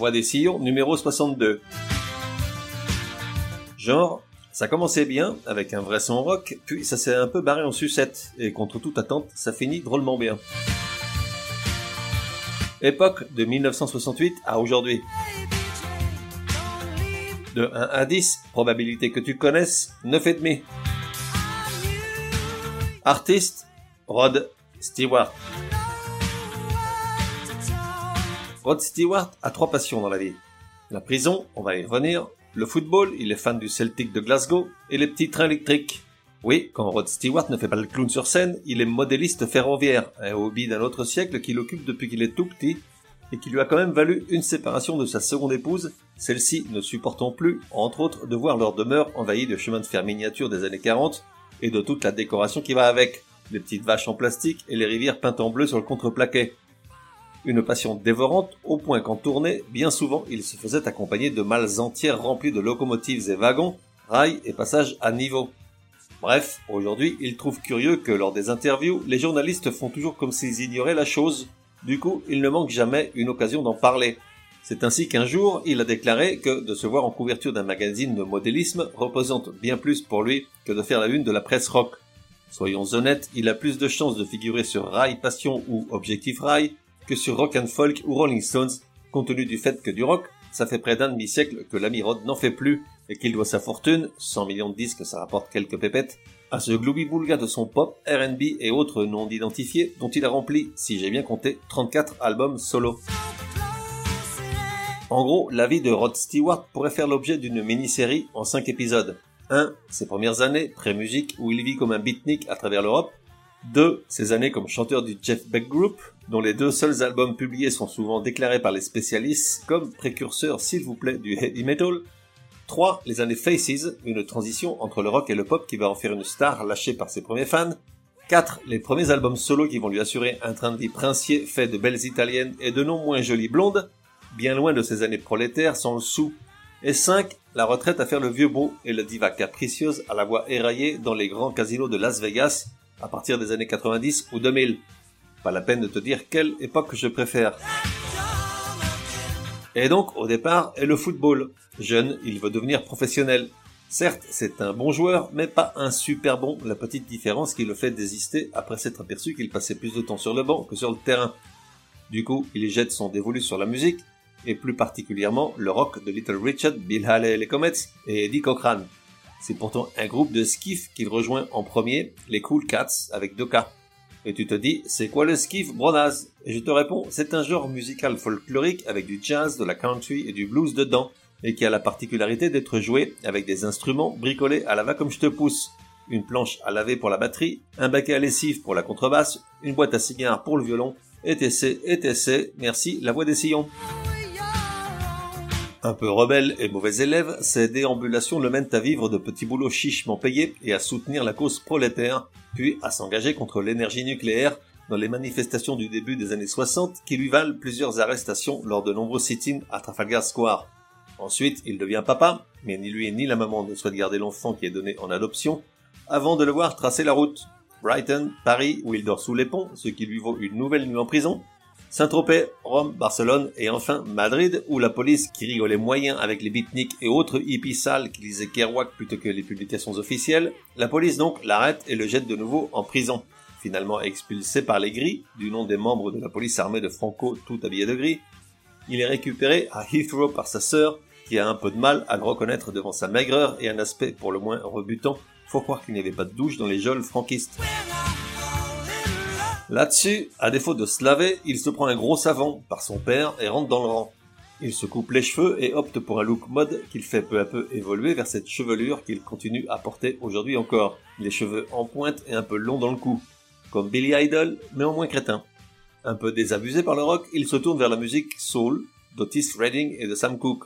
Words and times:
Voix 0.00 0.10
des 0.10 0.22
sillons, 0.22 0.58
numéro 0.58 0.96
62. 0.96 1.60
Genre, 3.76 4.22
ça 4.50 4.66
commençait 4.66 5.04
bien, 5.04 5.36
avec 5.44 5.74
un 5.74 5.82
vrai 5.82 6.00
son 6.00 6.22
rock, 6.22 6.56
puis 6.64 6.86
ça 6.86 6.96
s'est 6.96 7.14
un 7.14 7.28
peu 7.28 7.42
barré 7.42 7.62
en 7.62 7.70
sucette, 7.70 8.32
et 8.38 8.50
contre 8.50 8.78
toute 8.78 8.96
attente, 8.96 9.28
ça 9.34 9.52
finit 9.52 9.80
drôlement 9.80 10.16
bien. 10.16 10.38
Époque 12.80 13.30
de 13.34 13.44
1968 13.44 14.32
à 14.46 14.58
aujourd'hui. 14.58 15.02
De 17.54 17.70
1 17.70 17.88
à 17.92 18.06
10, 18.06 18.38
probabilité 18.52 19.12
que 19.12 19.20
tu 19.20 19.36
connaisses, 19.36 19.92
9,5. 20.06 20.62
Artiste, 23.04 23.66
Rod 24.08 24.48
Stewart. 24.80 25.30
Rod 28.70 28.82
Stewart 28.82 29.32
a 29.42 29.50
trois 29.50 29.68
passions 29.68 30.00
dans 30.00 30.08
la 30.08 30.16
vie. 30.16 30.34
La 30.92 31.00
prison, 31.00 31.44
on 31.56 31.62
va 31.64 31.76
y 31.76 31.84
revenir. 31.84 32.28
Le 32.54 32.66
football, 32.66 33.10
il 33.18 33.32
est 33.32 33.34
fan 33.34 33.58
du 33.58 33.68
Celtic 33.68 34.12
de 34.12 34.20
Glasgow. 34.20 34.68
Et 34.90 34.96
les 34.96 35.08
petits 35.08 35.28
trains 35.28 35.46
électriques. 35.46 36.04
Oui, 36.44 36.70
quand 36.72 36.88
Rod 36.88 37.08
Stewart 37.08 37.50
ne 37.50 37.56
fait 37.56 37.66
pas 37.66 37.74
le 37.74 37.88
clown 37.88 38.08
sur 38.08 38.28
scène, 38.28 38.60
il 38.66 38.80
est 38.80 38.84
modéliste 38.84 39.46
ferroviaire, 39.46 40.12
un 40.20 40.34
hobby 40.34 40.68
d'un 40.68 40.82
autre 40.82 41.02
siècle 41.02 41.40
qu'il 41.40 41.58
occupe 41.58 41.84
depuis 41.84 42.08
qu'il 42.08 42.22
est 42.22 42.36
tout 42.36 42.44
petit 42.44 42.76
et 43.32 43.38
qui 43.38 43.50
lui 43.50 43.58
a 43.58 43.64
quand 43.64 43.74
même 43.74 43.90
valu 43.90 44.24
une 44.28 44.40
séparation 44.40 44.96
de 44.96 45.04
sa 45.04 45.18
seconde 45.18 45.52
épouse, 45.52 45.92
celle-ci 46.16 46.64
ne 46.70 46.80
supportant 46.80 47.32
plus, 47.32 47.60
entre 47.72 47.98
autres, 47.98 48.28
de 48.28 48.36
voir 48.36 48.56
leur 48.56 48.74
demeure 48.74 49.10
envahie 49.16 49.48
de 49.48 49.56
chemins 49.56 49.80
de 49.80 49.84
fer 49.84 50.04
miniatures 50.04 50.48
des 50.48 50.62
années 50.62 50.78
40 50.78 51.24
et 51.60 51.70
de 51.70 51.80
toute 51.80 52.04
la 52.04 52.12
décoration 52.12 52.60
qui 52.60 52.74
va 52.74 52.86
avec, 52.86 53.24
les 53.50 53.58
petites 53.58 53.84
vaches 53.84 54.06
en 54.06 54.14
plastique 54.14 54.64
et 54.68 54.76
les 54.76 54.86
rivières 54.86 55.18
peintes 55.18 55.40
en 55.40 55.50
bleu 55.50 55.66
sur 55.66 55.76
le 55.76 55.82
contreplaqué. 55.82 56.54
Une 57.46 57.62
passion 57.62 57.94
dévorante 57.94 58.50
au 58.64 58.76
point 58.76 59.00
qu'en 59.00 59.16
tournée, 59.16 59.62
bien 59.70 59.90
souvent, 59.90 60.24
il 60.28 60.42
se 60.42 60.56
faisait 60.56 60.86
accompagner 60.86 61.30
de 61.30 61.40
malles 61.40 61.80
entières 61.80 62.20
remplies 62.20 62.52
de 62.52 62.60
locomotives 62.60 63.30
et 63.30 63.34
wagons, 63.34 63.76
rails 64.08 64.40
et 64.44 64.52
passages 64.52 64.96
à 65.00 65.10
niveau. 65.10 65.48
Bref, 66.20 66.60
aujourd'hui, 66.68 67.16
il 67.18 67.38
trouve 67.38 67.62
curieux 67.62 67.96
que 67.96 68.12
lors 68.12 68.32
des 68.32 68.50
interviews, 68.50 69.02
les 69.06 69.18
journalistes 69.18 69.70
font 69.70 69.88
toujours 69.88 70.18
comme 70.18 70.32
s'ils 70.32 70.60
ignoraient 70.60 70.94
la 70.94 71.06
chose. 71.06 71.48
Du 71.82 71.98
coup, 71.98 72.22
il 72.28 72.42
ne 72.42 72.48
manque 72.50 72.68
jamais 72.68 73.10
une 73.14 73.30
occasion 73.30 73.62
d'en 73.62 73.72
parler. 73.72 74.18
C'est 74.62 74.84
ainsi 74.84 75.08
qu'un 75.08 75.24
jour, 75.24 75.62
il 75.64 75.80
a 75.80 75.84
déclaré 75.84 76.40
que 76.40 76.60
de 76.60 76.74
se 76.74 76.86
voir 76.86 77.06
en 77.06 77.10
couverture 77.10 77.54
d'un 77.54 77.62
magazine 77.62 78.14
de 78.14 78.22
modélisme 78.22 78.90
représente 78.94 79.50
bien 79.62 79.78
plus 79.78 80.02
pour 80.02 80.22
lui 80.22 80.46
que 80.66 80.72
de 80.72 80.82
faire 80.82 81.00
la 81.00 81.08
lune 81.08 81.24
de 81.24 81.32
la 81.32 81.40
presse 81.40 81.68
rock. 81.68 81.94
Soyons 82.50 82.84
honnêtes, 82.92 83.30
il 83.34 83.48
a 83.48 83.54
plus 83.54 83.78
de 83.78 83.88
chances 83.88 84.16
de 84.16 84.24
figurer 84.26 84.64
sur 84.64 84.90
Rail 84.90 85.18
Passion 85.22 85.64
ou 85.68 85.86
Objectif 85.90 86.40
Rail 86.40 86.74
que 87.10 87.16
sur 87.16 87.36
Rock 87.36 87.56
and 87.56 87.66
Folk 87.66 88.04
ou 88.06 88.14
Rolling 88.14 88.40
Stones, 88.40 88.70
compte 89.10 89.26
tenu 89.26 89.44
du 89.44 89.58
fait 89.58 89.82
que 89.82 89.90
du 89.90 90.04
rock, 90.04 90.26
ça 90.52 90.64
fait 90.64 90.78
près 90.78 90.94
d'un 90.94 91.08
demi-siècle 91.08 91.66
que 91.68 91.76
l'ami 91.76 92.02
Rod 92.02 92.24
n'en 92.24 92.36
fait 92.36 92.52
plus 92.52 92.84
et 93.08 93.16
qu'il 93.16 93.32
doit 93.32 93.44
sa 93.44 93.58
fortune, 93.58 94.10
100 94.18 94.46
millions 94.46 94.68
de 94.68 94.76
disques 94.76 95.04
ça 95.04 95.18
rapporte 95.18 95.50
quelques 95.50 95.76
pépettes, 95.76 96.20
à 96.52 96.60
ce 96.60 96.70
gloubi-boulga 96.70 97.36
de 97.36 97.48
son 97.48 97.66
pop, 97.66 97.98
R&B 98.06 98.42
et 98.60 98.70
autres 98.70 99.06
noms 99.06 99.28
identifiés 99.28 99.92
dont 99.98 100.08
il 100.08 100.24
a 100.24 100.28
rempli, 100.28 100.70
si 100.76 101.00
j'ai 101.00 101.10
bien 101.10 101.24
compté, 101.24 101.58
34 101.68 102.14
albums 102.20 102.58
solo. 102.58 103.00
En 105.10 105.24
gros, 105.24 105.50
la 105.50 105.66
vie 105.66 105.80
de 105.80 105.90
Rod 105.90 106.14
Stewart 106.14 106.68
pourrait 106.72 106.90
faire 106.90 107.08
l'objet 107.08 107.38
d'une 107.38 107.64
mini-série 107.64 108.28
en 108.34 108.44
5 108.44 108.68
épisodes. 108.68 109.18
1. 109.50 109.72
Ses 109.88 110.06
premières 110.06 110.42
années, 110.42 110.68
pré-musique, 110.68 111.34
où 111.40 111.50
il 111.50 111.64
vit 111.64 111.74
comme 111.74 111.90
un 111.90 111.98
beatnik 111.98 112.48
à 112.48 112.54
travers 112.54 112.82
l'Europe. 112.82 113.10
2. 113.72 114.04
Ses 114.08 114.32
années 114.32 114.50
comme 114.50 114.68
chanteur 114.68 115.02
du 115.02 115.16
Jeff 115.20 115.46
Beck 115.46 115.68
Group, 115.68 116.00
dont 116.28 116.40
les 116.40 116.54
deux 116.54 116.70
seuls 116.70 117.02
albums 117.02 117.36
publiés 117.36 117.70
sont 117.70 117.88
souvent 117.88 118.20
déclarés 118.20 118.60
par 118.60 118.72
les 118.72 118.80
spécialistes 118.80 119.64
comme 119.66 119.92
précurseurs, 119.92 120.60
s'il 120.60 120.84
vous 120.84 120.94
plaît, 120.94 121.18
du 121.18 121.34
heavy 121.34 121.64
metal. 121.64 122.00
3. 122.66 123.02
Les 123.04 123.20
années 123.20 123.34
Faces, 123.34 123.96
une 124.04 124.24
transition 124.24 124.80
entre 124.82 125.02
le 125.02 125.08
rock 125.08 125.28
et 125.28 125.34
le 125.34 125.44
pop 125.44 125.66
qui 125.66 125.76
va 125.76 125.88
en 125.88 125.94
faire 125.94 126.12
une 126.12 126.24
star 126.24 126.64
lâchée 126.64 126.94
par 126.94 127.10
ses 127.10 127.22
premiers 127.22 127.46
fans. 127.46 127.74
4. 128.28 128.60
Les 128.66 128.78
premiers 128.78 129.10
albums 129.10 129.36
solo 129.36 129.66
qui 129.66 129.78
vont 129.78 129.88
lui 129.88 130.00
assurer 130.00 130.38
un 130.42 130.52
train 130.52 130.70
de 130.70 130.76
vie 130.76 130.88
princier 130.88 131.46
fait 131.46 131.66
de 131.66 131.78
belles 131.78 132.04
italiennes 132.04 132.54
et 132.60 132.70
de 132.70 132.84
non 132.84 133.04
moins 133.04 133.22
jolies 133.22 133.48
blondes 133.48 133.90
bien 134.36 134.54
loin 134.54 134.72
de 134.72 134.82
ses 134.82 135.02
années 135.02 135.18
prolétaires, 135.18 135.76
sans 135.76 135.94
le 135.94 136.00
sou. 136.00 136.32
Et 136.82 136.92
5. 136.92 137.36
La 137.54 137.64
retraite 137.64 138.00
à 138.00 138.06
faire 138.06 138.20
le 138.20 138.28
vieux 138.28 138.48
beau 138.48 138.72
et 138.84 138.92
la 138.92 139.02
diva 139.02 139.30
capricieuse 139.30 140.04
à 140.08 140.14
la 140.14 140.24
voix 140.24 140.44
éraillée 140.48 140.98
dans 140.98 141.14
les 141.14 141.28
grands 141.28 141.50
casinos 141.50 141.88
de 141.88 141.96
Las 141.96 142.20
Vegas 142.20 142.66
à 143.02 143.08
partir 143.08 143.38
des 143.38 143.52
années 143.52 143.66
90 143.66 144.28
ou 144.32 144.38
2000. 144.38 144.78
Pas 145.42 145.50
la 145.50 145.60
peine 145.60 145.80
de 145.80 145.86
te 145.86 145.98
dire 145.98 146.28
quelle 146.28 146.54
époque 146.60 146.94
je 146.94 147.08
préfère. 147.08 147.56
Et 149.74 149.88
donc, 149.88 150.16
au 150.16 150.26
départ, 150.26 150.72
est 150.76 150.86
le 150.86 150.96
football. 150.96 151.50
Jeune, 151.78 152.18
il 152.24 152.40
veut 152.40 152.50
devenir 152.50 152.84
professionnel. 152.84 153.48
Certes, 153.88 154.22
c'est 154.30 154.60
un 154.60 154.72
bon 154.72 154.92
joueur, 154.92 155.30
mais 155.32 155.46
pas 155.46 155.72
un 155.76 155.90
super 155.90 156.38
bon, 156.38 156.58
la 156.64 156.74
petite 156.74 157.06
différence 157.06 157.54
qui 157.54 157.64
le 157.64 157.74
fait 157.74 157.90
désister 157.90 158.50
après 158.52 158.78
s'être 158.78 159.00
aperçu 159.00 159.34
qu'il 159.34 159.50
passait 159.50 159.74
plus 159.74 159.94
de 159.94 160.00
temps 160.00 160.18
sur 160.18 160.34
le 160.34 160.42
banc 160.42 160.64
que 160.64 160.76
sur 160.76 160.90
le 160.90 160.96
terrain. 160.96 161.34
Du 162.10 162.22
coup, 162.22 162.46
il 162.54 162.68
jette 162.70 162.92
son 162.92 163.08
dévolu 163.08 163.40
sur 163.40 163.58
la 163.58 163.66
musique, 163.66 164.00
et 164.46 164.54
plus 164.54 164.74
particulièrement 164.74 165.54
le 165.56 165.70
rock 165.70 166.04
de 166.04 166.10
Little 166.10 166.38
Richard, 166.42 166.72
Bill 166.72 167.06
Haley 167.06 167.32
et 167.32 167.36
les 167.36 167.46
Comets 167.46 167.72
et 168.06 168.26
Eddie 168.26 168.40
Cochran. 168.40 168.82
C'est 169.40 169.54
pourtant 169.54 169.88
un 169.96 170.06
groupe 170.06 170.32
de 170.32 170.44
skiff 170.44 170.90
qu'il 170.94 171.08
rejoint 171.08 171.48
en 171.52 171.62
premier, 171.62 172.12
les 172.28 172.40
Cool 172.40 172.66
Cats, 172.66 173.08
avec 173.12 173.36
deux 173.36 173.46
K. 173.46 173.56
Et 174.26 174.34
tu 174.34 174.46
te 174.46 174.54
dis, 174.54 174.82
c'est 174.84 175.08
quoi 175.08 175.24
le 175.24 175.34
skiff, 175.34 175.72
Bronaz? 175.72 176.28
Et 176.44 176.52
je 176.52 176.58
te 176.58 176.70
réponds, 176.70 177.06
c'est 177.08 177.32
un 177.32 177.42
genre 177.42 177.68
musical 177.68 178.18
folklorique 178.18 178.86
avec 178.86 179.06
du 179.06 179.18
jazz, 179.22 179.56
de 179.56 179.64
la 179.64 179.74
country 179.74 180.28
et 180.28 180.32
du 180.32 180.46
blues 180.46 180.74
dedans, 180.74 181.10
et 181.42 181.54
qui 181.54 181.64
a 181.64 181.70
la 181.70 181.80
particularité 181.80 182.50
d'être 182.50 182.80
joué 182.80 183.14
avec 183.24 183.46
des 183.46 183.64
instruments 183.64 184.14
bricolés 184.14 184.62
à 184.66 184.74
la 184.74 184.82
va 184.82 184.92
comme 184.92 185.10
je 185.10 185.18
te 185.18 185.26
pousse. 185.26 185.70
Une 186.10 186.26
planche 186.26 186.58
à 186.66 186.70
laver 186.70 186.96
pour 186.96 187.08
la 187.08 187.16
batterie, 187.16 187.60
un 187.78 187.88
baquet 187.88 188.14
à 188.14 188.18
lessive 188.18 188.60
pour 188.60 188.74
la 188.74 188.82
contrebasse, 188.82 189.40
une 189.62 189.74
boîte 189.74 189.94
à 189.94 189.98
cigares 189.98 190.42
pour 190.42 190.58
le 190.58 190.64
violon, 190.64 190.94
etc, 191.24 191.78
etc, 191.84 192.50
merci 192.58 192.98
la 193.00 193.12
voix 193.12 193.24
des 193.24 193.34
sillons. 193.34 193.68
Un 195.82 195.94
peu 195.94 196.10
rebelle 196.10 196.56
et 196.58 196.68
mauvais 196.68 196.96
élève, 196.98 197.38
ces 197.40 197.66
déambulations 197.66 198.38
le 198.38 198.50
mènent 198.50 198.68
à 198.72 198.80
vivre 198.80 199.08
de 199.08 199.16
petits 199.16 199.46
boulots 199.46 199.70
chichement 199.70 200.18
payés 200.18 200.54
et 200.62 200.74
à 200.74 200.78
soutenir 200.78 201.24
la 201.24 201.32
cause 201.32 201.58
prolétaire, 201.58 202.28
puis 202.54 202.78
à 202.82 202.90
s'engager 202.90 203.32
contre 203.32 203.62
l'énergie 203.62 204.04
nucléaire 204.04 204.58
dans 204.90 204.98
les 204.98 205.08
manifestations 205.08 205.76
du 205.76 205.88
début 205.88 206.16
des 206.16 206.32
années 206.32 206.46
60 206.46 206.98
qui 207.06 207.16
lui 207.16 207.30
valent 207.30 207.54
plusieurs 207.58 207.98
arrestations 207.98 208.60
lors 208.66 208.82
de 208.82 208.92
nombreux 208.92 209.20
sit-ins 209.20 209.60
à 209.70 209.80
Trafalgar 209.80 210.22
Square. 210.22 210.68
Ensuite, 211.18 211.62
il 211.64 211.78
devient 211.78 212.02
papa, 212.04 212.44
mais 212.62 212.76
ni 212.76 212.90
lui 212.90 213.10
ni 213.10 213.24
la 213.24 213.36
maman 213.36 213.64
ne 213.64 213.74
souhaitent 213.74 213.94
garder 213.94 214.18
l'enfant 214.18 214.52
qui 214.52 214.66
est 214.66 214.70
donné 214.70 214.98
en 214.98 215.10
adoption, 215.10 215.62
avant 216.08 216.36
de 216.36 216.44
le 216.44 216.52
voir 216.52 216.76
tracer 216.76 217.04
la 217.04 217.12
route. 217.12 217.46
Brighton, 217.82 218.32
Paris, 218.44 218.82
où 218.84 218.92
il 218.92 219.02
dort 219.02 219.20
sous 219.20 219.34
les 219.34 219.46
ponts, 219.46 219.70
ce 219.74 219.88
qui 219.88 220.04
lui 220.04 220.18
vaut 220.18 220.36
une 220.40 220.56
nouvelle 220.56 220.86
nuit 220.86 220.98
en 220.98 221.06
prison, 221.06 221.40
Saint-Tropez, 221.92 222.46
Rome, 222.62 222.92
Barcelone 222.92 223.50
et 223.56 223.68
enfin 223.68 224.04
Madrid 224.06 224.62
où 224.68 224.78
la 224.78 224.90
police, 224.90 225.26
qui 225.26 225.46
rigolait 225.46 225.76
moyen 225.76 226.16
avec 226.16 226.40
les 226.40 226.48
beatniks 226.48 226.94
et 227.02 227.08
autres 227.08 227.42
hippies 227.44 227.74
sales 227.74 228.12
qui 228.12 228.22
lisaient 228.22 228.46
Kerouac 228.46 228.92
plutôt 228.92 229.16
que 229.16 229.28
les 229.28 229.42
publications 229.42 229.90
officielles, 229.94 230.52
la 230.76 230.86
police 230.86 231.16
donc 231.16 231.44
l'arrête 231.44 231.82
et 231.88 231.96
le 231.96 232.06
jette 232.06 232.28
de 232.28 232.36
nouveau 232.36 232.70
en 232.72 232.84
prison. 232.84 233.24
Finalement 233.60 234.00
expulsé 234.00 234.62
par 234.62 234.78
les 234.78 234.92
gris, 234.92 235.24
du 235.36 235.50
nom 235.50 235.64
des 235.64 235.76
membres 235.76 236.12
de 236.12 236.20
la 236.20 236.28
police 236.28 236.60
armée 236.60 236.80
de 236.80 236.88
Franco 236.88 237.36
tout 237.44 237.58
habillé 237.64 237.86
de 237.86 237.94
gris, 237.96 238.20
il 238.88 239.00
est 239.00 239.06
récupéré 239.06 239.66
à 239.72 239.84
Heathrow 239.92 240.28
par 240.28 240.46
sa 240.46 240.60
sœur 240.60 241.00
qui 241.26 241.40
a 241.40 241.48
un 241.48 241.56
peu 241.56 241.72
de 241.72 241.76
mal 241.76 242.04
à 242.08 242.16
le 242.16 242.22
reconnaître 242.22 242.70
devant 242.70 242.92
sa 242.92 243.08
maigreur 243.08 243.56
et 243.60 243.68
un 243.68 243.80
aspect 243.80 244.12
pour 244.12 244.30
le 244.30 244.38
moins 244.38 244.60
rebutant. 244.62 245.18
Faut 245.48 245.60
croire 245.60 245.84
qu'il 245.84 245.94
n'y 245.94 246.00
avait 246.00 246.12
pas 246.12 246.24
de 246.24 246.32
douche 246.32 246.56
dans 246.56 246.66
les 246.66 246.78
geôles 246.78 247.02
franquistes. 247.02 247.58
Là-dessus, 249.70 250.30
à 250.40 250.50
défaut 250.50 250.74
de 250.74 250.84
se 250.84 251.04
laver, 251.04 251.38
il 251.44 251.56
se 251.56 251.70
prend 251.70 251.86
un 251.86 251.94
gros 251.94 252.16
savon 252.16 252.64
par 252.68 252.82
son 252.82 252.98
père 252.98 253.34
et 253.40 253.46
rentre 253.46 253.68
dans 253.68 253.82
le 253.84 253.88
rang. 253.88 254.12
Il 254.60 254.74
se 254.74 254.84
coupe 254.84 255.12
les 255.12 255.22
cheveux 255.22 255.62
et 255.62 255.74
opte 255.74 256.00
pour 256.00 256.18
un 256.18 256.24
look 256.24 256.48
mode 256.48 256.82
qu'il 256.90 257.04
fait 257.04 257.22
peu 257.22 257.38
à 257.38 257.44
peu 257.44 257.68
évoluer 257.70 258.14
vers 258.14 258.26
cette 258.26 258.48
chevelure 258.48 259.04
qu'il 259.04 259.20
continue 259.20 259.64
à 259.68 259.78
porter 259.78 260.18
aujourd'hui 260.22 260.56
encore. 260.56 260.98
Les 261.20 261.30
cheveux 261.30 261.68
en 261.70 261.84
pointe 261.84 262.20
et 262.26 262.34
un 262.34 262.42
peu 262.42 262.56
longs 262.56 262.80
dans 262.80 262.90
le 262.90 262.96
cou. 262.96 263.22
Comme 263.70 263.88
Billy 263.88 264.12
Idol, 264.12 264.58
mais 264.74 264.82
en 264.82 264.92
moins 264.92 265.06
crétin. 265.06 265.44
Un 266.04 266.16
peu 266.16 266.32
désabusé 266.32 266.82
par 266.82 266.96
le 266.96 267.04
rock, 267.04 267.28
il 267.32 267.46
se 267.46 267.54
tourne 267.54 267.78
vers 267.78 267.88
la 267.88 267.96
musique 267.96 268.32
soul 268.38 268.82
d'Otis 269.16 269.52
Redding 269.56 269.94
et 270.00 270.08
de 270.08 270.16
Sam 270.16 270.36
Cooke. 270.36 270.64